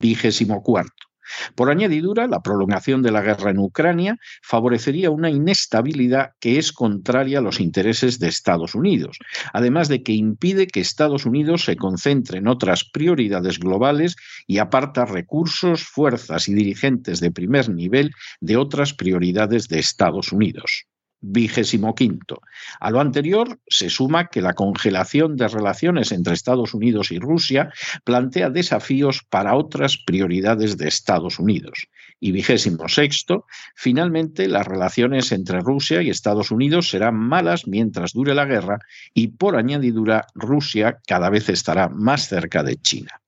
Vigésimo 0.00 0.62
cuarto. 0.62 1.07
Por 1.54 1.70
añadidura, 1.70 2.26
la 2.26 2.40
prolongación 2.40 3.02
de 3.02 3.10
la 3.10 3.22
guerra 3.22 3.50
en 3.50 3.58
Ucrania 3.58 4.18
favorecería 4.42 5.10
una 5.10 5.30
inestabilidad 5.30 6.30
que 6.40 6.58
es 6.58 6.72
contraria 6.72 7.38
a 7.38 7.42
los 7.42 7.60
intereses 7.60 8.18
de 8.18 8.28
Estados 8.28 8.74
Unidos, 8.74 9.18
además 9.52 9.88
de 9.88 10.02
que 10.02 10.12
impide 10.12 10.66
que 10.66 10.80
Estados 10.80 11.26
Unidos 11.26 11.64
se 11.64 11.76
concentre 11.76 12.38
en 12.38 12.48
otras 12.48 12.84
prioridades 12.84 13.58
globales 13.58 14.16
y 14.46 14.58
aparta 14.58 15.04
recursos, 15.04 15.84
fuerzas 15.84 16.48
y 16.48 16.54
dirigentes 16.54 17.20
de 17.20 17.30
primer 17.30 17.68
nivel 17.68 18.12
de 18.40 18.56
otras 18.56 18.94
prioridades 18.94 19.68
de 19.68 19.78
Estados 19.78 20.32
Unidos 20.32 20.87
vigésimo 21.20 21.94
quinto. 21.94 22.42
A 22.80 22.90
lo 22.90 23.00
anterior 23.00 23.58
se 23.66 23.90
suma 23.90 24.28
que 24.28 24.42
la 24.42 24.54
congelación 24.54 25.36
de 25.36 25.48
relaciones 25.48 26.12
entre 26.12 26.34
Estados 26.34 26.74
Unidos 26.74 27.10
y 27.10 27.18
Rusia 27.18 27.72
plantea 28.04 28.50
desafíos 28.50 29.24
para 29.28 29.54
otras 29.56 29.98
prioridades 29.98 30.78
de 30.78 30.88
Estados 30.88 31.38
Unidos. 31.38 31.88
Y 32.20 32.32
vigésimo 32.32 32.88
sexto, 32.88 33.46
finalmente 33.74 34.48
las 34.48 34.66
relaciones 34.66 35.30
entre 35.32 35.60
Rusia 35.60 36.02
y 36.02 36.10
Estados 36.10 36.50
Unidos 36.50 36.90
serán 36.90 37.16
malas 37.16 37.66
mientras 37.66 38.12
dure 38.12 38.34
la 38.34 38.44
guerra 38.44 38.78
y 39.14 39.28
por 39.28 39.56
añadidura 39.56 40.26
Rusia 40.34 40.98
cada 41.06 41.30
vez 41.30 41.48
estará 41.48 41.88
más 41.88 42.28
cerca 42.28 42.62
de 42.62 42.76
China. 42.76 43.20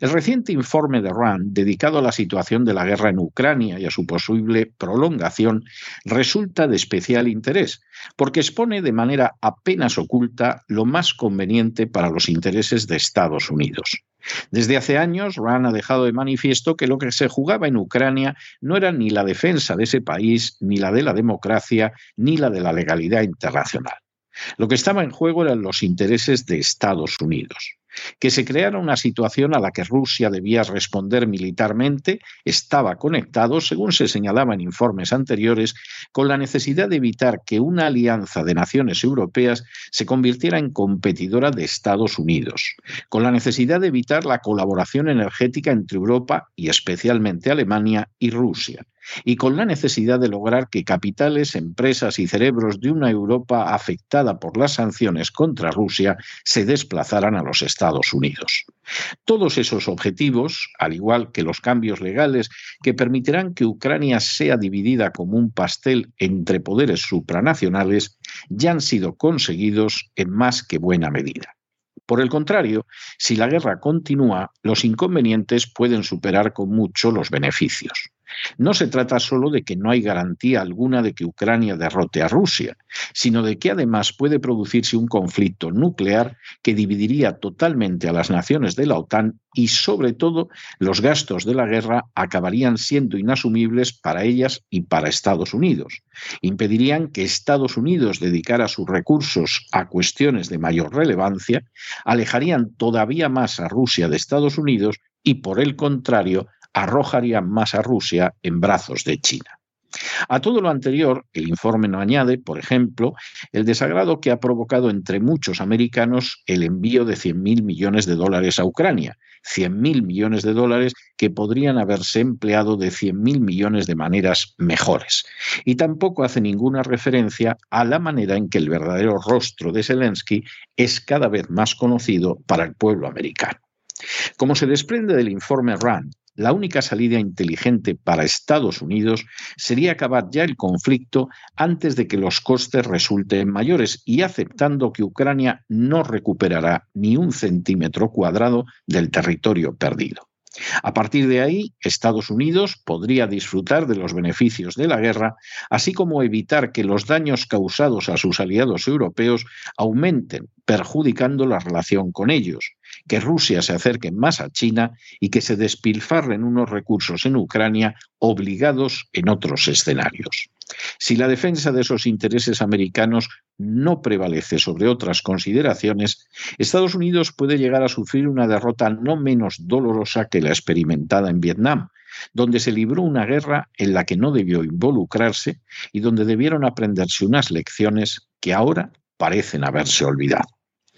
El 0.00 0.10
reciente 0.10 0.52
informe 0.52 1.02
de 1.02 1.10
RAND, 1.10 1.52
dedicado 1.52 1.98
a 1.98 2.02
la 2.02 2.12
situación 2.12 2.64
de 2.64 2.74
la 2.74 2.84
guerra 2.84 3.10
en 3.10 3.18
Ucrania 3.18 3.78
y 3.78 3.86
a 3.86 3.90
su 3.90 4.06
posible 4.06 4.72
prolongación, 4.78 5.64
resulta 6.04 6.66
de 6.66 6.76
especial 6.76 7.28
interés, 7.28 7.82
porque 8.16 8.40
expone 8.40 8.82
de 8.82 8.92
manera 8.92 9.34
apenas 9.40 9.98
oculta 9.98 10.64
lo 10.68 10.84
más 10.84 11.14
conveniente 11.14 11.86
para 11.86 12.10
los 12.10 12.28
intereses 12.28 12.86
de 12.86 12.96
Estados 12.96 13.50
Unidos. 13.50 14.02
Desde 14.50 14.76
hace 14.76 14.98
años, 14.98 15.36
RAND 15.36 15.66
ha 15.66 15.72
dejado 15.72 16.04
de 16.04 16.12
manifiesto 16.12 16.76
que 16.76 16.86
lo 16.86 16.98
que 16.98 17.12
se 17.12 17.28
jugaba 17.28 17.68
en 17.68 17.76
Ucrania 17.76 18.36
no 18.60 18.76
era 18.76 18.92
ni 18.92 19.10
la 19.10 19.24
defensa 19.24 19.76
de 19.76 19.84
ese 19.84 20.00
país, 20.00 20.56
ni 20.60 20.78
la 20.78 20.90
de 20.90 21.02
la 21.02 21.12
democracia, 21.12 21.92
ni 22.16 22.36
la 22.36 22.50
de 22.50 22.60
la 22.60 22.72
legalidad 22.72 23.22
internacional. 23.22 23.94
Lo 24.58 24.68
que 24.68 24.74
estaba 24.74 25.02
en 25.02 25.10
juego 25.10 25.44
eran 25.44 25.62
los 25.62 25.82
intereses 25.82 26.46
de 26.46 26.58
Estados 26.58 27.20
Unidos. 27.20 27.76
Que 28.18 28.30
se 28.30 28.44
creara 28.44 28.78
una 28.78 28.96
situación 28.96 29.54
a 29.54 29.60
la 29.60 29.70
que 29.70 29.84
Rusia 29.84 30.30
debía 30.30 30.62
responder 30.62 31.26
militarmente 31.26 32.20
estaba 32.44 32.96
conectado, 32.96 33.60
según 33.60 33.92
se 33.92 34.08
señalaba 34.08 34.54
en 34.54 34.60
informes 34.60 35.12
anteriores, 35.12 35.74
con 36.12 36.28
la 36.28 36.38
necesidad 36.38 36.88
de 36.88 36.96
evitar 36.96 37.42
que 37.44 37.60
una 37.60 37.86
alianza 37.86 38.44
de 38.44 38.54
naciones 38.54 39.02
europeas 39.04 39.64
se 39.90 40.06
convirtiera 40.06 40.58
en 40.58 40.70
competidora 40.70 41.50
de 41.50 41.64
Estados 41.64 42.18
Unidos, 42.18 42.76
con 43.08 43.22
la 43.22 43.30
necesidad 43.30 43.80
de 43.80 43.88
evitar 43.88 44.24
la 44.24 44.38
colaboración 44.38 45.08
energética 45.08 45.70
entre 45.70 45.96
Europa 45.96 46.50
y 46.56 46.68
especialmente 46.68 47.50
Alemania 47.50 48.08
y 48.18 48.30
Rusia 48.30 48.86
y 49.24 49.36
con 49.36 49.56
la 49.56 49.64
necesidad 49.64 50.18
de 50.18 50.28
lograr 50.28 50.68
que 50.68 50.84
capitales, 50.84 51.54
empresas 51.54 52.18
y 52.18 52.26
cerebros 52.26 52.80
de 52.80 52.90
una 52.90 53.10
Europa 53.10 53.74
afectada 53.74 54.38
por 54.38 54.56
las 54.56 54.74
sanciones 54.74 55.30
contra 55.30 55.70
Rusia 55.70 56.16
se 56.44 56.64
desplazaran 56.64 57.36
a 57.36 57.42
los 57.42 57.62
Estados 57.62 58.12
Unidos. 58.12 58.64
Todos 59.24 59.58
esos 59.58 59.88
objetivos, 59.88 60.72
al 60.78 60.94
igual 60.94 61.32
que 61.32 61.42
los 61.42 61.60
cambios 61.60 62.00
legales 62.00 62.48
que 62.82 62.94
permitirán 62.94 63.54
que 63.54 63.64
Ucrania 63.64 64.20
sea 64.20 64.56
dividida 64.56 65.10
como 65.10 65.36
un 65.36 65.50
pastel 65.50 66.12
entre 66.18 66.60
poderes 66.60 67.00
supranacionales, 67.00 68.18
ya 68.48 68.72
han 68.72 68.80
sido 68.80 69.16
conseguidos 69.16 70.10
en 70.14 70.30
más 70.30 70.62
que 70.62 70.78
buena 70.78 71.10
medida. 71.10 71.56
Por 72.06 72.20
el 72.20 72.28
contrario, 72.28 72.86
si 73.18 73.34
la 73.34 73.48
guerra 73.48 73.80
continúa, 73.80 74.52
los 74.62 74.84
inconvenientes 74.84 75.66
pueden 75.66 76.04
superar 76.04 76.52
con 76.52 76.70
mucho 76.70 77.10
los 77.10 77.30
beneficios. 77.30 78.10
No 78.58 78.74
se 78.74 78.86
trata 78.88 79.18
solo 79.18 79.50
de 79.50 79.62
que 79.62 79.76
no 79.76 79.90
hay 79.90 80.00
garantía 80.00 80.60
alguna 80.60 81.02
de 81.02 81.14
que 81.14 81.24
Ucrania 81.24 81.76
derrote 81.76 82.22
a 82.22 82.28
Rusia, 82.28 82.76
sino 83.12 83.42
de 83.42 83.58
que 83.58 83.70
además 83.70 84.12
puede 84.12 84.40
producirse 84.40 84.96
un 84.96 85.06
conflicto 85.06 85.70
nuclear 85.70 86.36
que 86.62 86.74
dividiría 86.74 87.38
totalmente 87.38 88.08
a 88.08 88.12
las 88.12 88.30
naciones 88.30 88.76
de 88.76 88.86
la 88.86 88.98
OTAN 88.98 89.40
y 89.54 89.68
sobre 89.68 90.12
todo 90.12 90.48
los 90.78 91.00
gastos 91.00 91.44
de 91.44 91.54
la 91.54 91.66
guerra 91.66 92.04
acabarían 92.14 92.76
siendo 92.76 93.16
inasumibles 93.16 93.92
para 93.92 94.24
ellas 94.24 94.64
y 94.68 94.82
para 94.82 95.08
Estados 95.08 95.54
Unidos. 95.54 96.02
Impedirían 96.42 97.08
que 97.08 97.22
Estados 97.22 97.76
Unidos 97.76 98.20
dedicara 98.20 98.68
sus 98.68 98.86
recursos 98.86 99.66
a 99.72 99.88
cuestiones 99.88 100.50
de 100.50 100.58
mayor 100.58 100.94
relevancia, 100.94 101.64
alejarían 102.04 102.74
todavía 102.74 103.28
más 103.28 103.58
a 103.60 103.68
Rusia 103.68 104.08
de 104.08 104.16
Estados 104.16 104.58
Unidos 104.58 104.98
y 105.22 105.34
por 105.34 105.58
el 105.58 105.74
contrario 105.74 106.46
arrojaría 106.76 107.40
más 107.40 107.74
a 107.74 107.80
Rusia 107.80 108.34
en 108.42 108.60
brazos 108.60 109.02
de 109.04 109.18
China. 109.18 109.58
A 110.28 110.40
todo 110.40 110.60
lo 110.60 110.68
anterior, 110.68 111.24
el 111.32 111.48
informe 111.48 111.88
no 111.88 112.00
añade, 112.00 112.36
por 112.36 112.58
ejemplo, 112.58 113.14
el 113.52 113.64
desagrado 113.64 114.20
que 114.20 114.30
ha 114.30 114.40
provocado 114.40 114.90
entre 114.90 115.18
muchos 115.18 115.62
americanos 115.62 116.42
el 116.44 116.62
envío 116.62 117.06
de 117.06 117.14
100.000 117.14 117.62
millones 117.62 118.04
de 118.04 118.14
dólares 118.14 118.58
a 118.58 118.66
Ucrania, 118.66 119.16
100.000 119.42 120.02
millones 120.02 120.42
de 120.42 120.52
dólares 120.52 120.92
que 121.16 121.30
podrían 121.30 121.78
haberse 121.78 122.20
empleado 122.20 122.76
de 122.76 122.88
100.000 122.88 123.40
millones 123.40 123.86
de 123.86 123.94
maneras 123.94 124.54
mejores. 124.58 125.24
Y 125.64 125.76
tampoco 125.76 126.24
hace 126.24 126.42
ninguna 126.42 126.82
referencia 126.82 127.56
a 127.70 127.86
la 127.86 127.98
manera 127.98 128.36
en 128.36 128.50
que 128.50 128.58
el 128.58 128.68
verdadero 128.68 129.16
rostro 129.26 129.72
de 129.72 129.82
Zelensky 129.82 130.44
es 130.76 131.00
cada 131.00 131.28
vez 131.28 131.48
más 131.48 131.74
conocido 131.74 132.36
para 132.46 132.64
el 132.64 132.74
pueblo 132.74 133.08
americano. 133.08 133.60
Como 134.36 134.54
se 134.54 134.66
desprende 134.66 135.16
del 135.16 135.30
informe 135.30 135.74
RAND, 135.76 136.12
la 136.36 136.52
única 136.52 136.82
salida 136.82 137.18
inteligente 137.18 137.94
para 137.94 138.24
Estados 138.24 138.82
Unidos 138.82 139.24
sería 139.56 139.92
acabar 139.92 140.28
ya 140.30 140.44
el 140.44 140.56
conflicto 140.56 141.28
antes 141.56 141.96
de 141.96 142.06
que 142.06 142.16
los 142.16 142.40
costes 142.40 142.86
resulten 142.86 143.50
mayores 143.50 144.02
y 144.04 144.22
aceptando 144.22 144.92
que 144.92 145.02
Ucrania 145.02 145.64
no 145.68 146.02
recuperará 146.02 146.86
ni 146.94 147.16
un 147.16 147.32
centímetro 147.32 148.10
cuadrado 148.10 148.66
del 148.86 149.10
territorio 149.10 149.74
perdido. 149.74 150.28
A 150.82 150.94
partir 150.94 151.28
de 151.28 151.42
ahí, 151.42 151.74
Estados 151.80 152.30
Unidos 152.30 152.80
podría 152.84 153.26
disfrutar 153.26 153.86
de 153.86 153.96
los 153.96 154.14
beneficios 154.14 154.74
de 154.74 154.88
la 154.88 154.98
guerra, 154.98 155.36
así 155.70 155.92
como 155.92 156.22
evitar 156.22 156.72
que 156.72 156.84
los 156.84 157.06
daños 157.06 157.46
causados 157.46 158.08
a 158.08 158.16
sus 158.16 158.40
aliados 158.40 158.88
europeos 158.88 159.44
aumenten, 159.76 160.48
perjudicando 160.64 161.46
la 161.46 161.58
relación 161.58 162.12
con 162.12 162.30
ellos, 162.30 162.72
que 163.08 163.20
Rusia 163.20 163.62
se 163.62 163.72
acerque 163.72 164.10
más 164.10 164.40
a 164.40 164.50
China 164.50 164.92
y 165.20 165.30
que 165.30 165.40
se 165.40 165.56
despilfarren 165.56 166.44
unos 166.44 166.68
recursos 166.70 167.24
en 167.26 167.36
Ucrania 167.36 167.94
obligados 168.18 169.08
en 169.12 169.28
otros 169.28 169.68
escenarios. 169.68 170.48
Si 170.98 171.16
la 171.16 171.28
defensa 171.28 171.70
de 171.70 171.82
esos 171.82 172.06
intereses 172.06 172.60
americanos 172.60 173.28
no 173.56 174.02
prevalece 174.02 174.58
sobre 174.58 174.88
otras 174.88 175.22
consideraciones, 175.22 176.26
Estados 176.58 176.94
Unidos 176.94 177.32
puede 177.32 177.58
llegar 177.58 177.82
a 177.82 177.88
sufrir 177.88 178.26
una 178.26 178.48
derrota 178.48 178.90
no 178.90 179.16
menos 179.16 179.56
dolorosa 179.60 180.26
que 180.26 180.40
la 180.40 180.48
experimentada 180.48 181.30
en 181.30 181.40
Vietnam, 181.40 181.88
donde 182.32 182.60
se 182.60 182.72
libró 182.72 183.02
una 183.02 183.26
guerra 183.26 183.68
en 183.76 183.94
la 183.94 184.04
que 184.04 184.16
no 184.16 184.32
debió 184.32 184.64
involucrarse 184.64 185.60
y 185.92 186.00
donde 186.00 186.24
debieron 186.24 186.64
aprenderse 186.64 187.24
unas 187.24 187.50
lecciones 187.50 188.28
que 188.40 188.52
ahora 188.52 188.92
parecen 189.16 189.64
haberse 189.64 190.04
olvidado. 190.04 190.55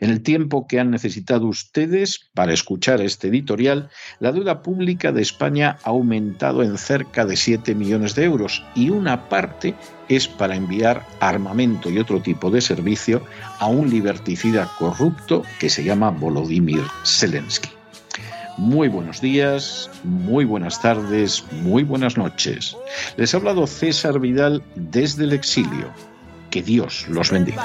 En 0.00 0.10
el 0.10 0.22
tiempo 0.22 0.66
que 0.66 0.80
han 0.80 0.90
necesitado 0.90 1.46
ustedes 1.46 2.30
para 2.34 2.52
escuchar 2.52 3.00
este 3.00 3.28
editorial, 3.28 3.90
la 4.18 4.32
deuda 4.32 4.62
pública 4.62 5.12
de 5.12 5.22
España 5.22 5.78
ha 5.84 5.90
aumentado 5.90 6.62
en 6.62 6.78
cerca 6.78 7.24
de 7.24 7.36
7 7.36 7.74
millones 7.74 8.14
de 8.14 8.24
euros 8.24 8.64
y 8.74 8.90
una 8.90 9.28
parte 9.28 9.74
es 10.08 10.26
para 10.26 10.56
enviar 10.56 11.06
armamento 11.20 11.90
y 11.90 11.98
otro 11.98 12.20
tipo 12.20 12.50
de 12.50 12.60
servicio 12.60 13.22
a 13.58 13.66
un 13.66 13.90
liberticida 13.90 14.70
corrupto 14.78 15.42
que 15.58 15.70
se 15.70 15.84
llama 15.84 16.10
Volodymyr 16.10 16.84
Zelensky. 17.04 17.70
Muy 18.56 18.88
buenos 18.88 19.20
días, 19.20 19.88
muy 20.04 20.44
buenas 20.44 20.82
tardes, 20.82 21.44
muy 21.62 21.82
buenas 21.82 22.18
noches. 22.18 22.76
Les 23.16 23.32
ha 23.32 23.38
hablado 23.38 23.66
César 23.66 24.18
Vidal 24.18 24.62
desde 24.74 25.24
el 25.24 25.32
exilio. 25.32 25.90
Que 26.50 26.62
Dios 26.62 27.06
los 27.08 27.30
bendiga. 27.30 27.64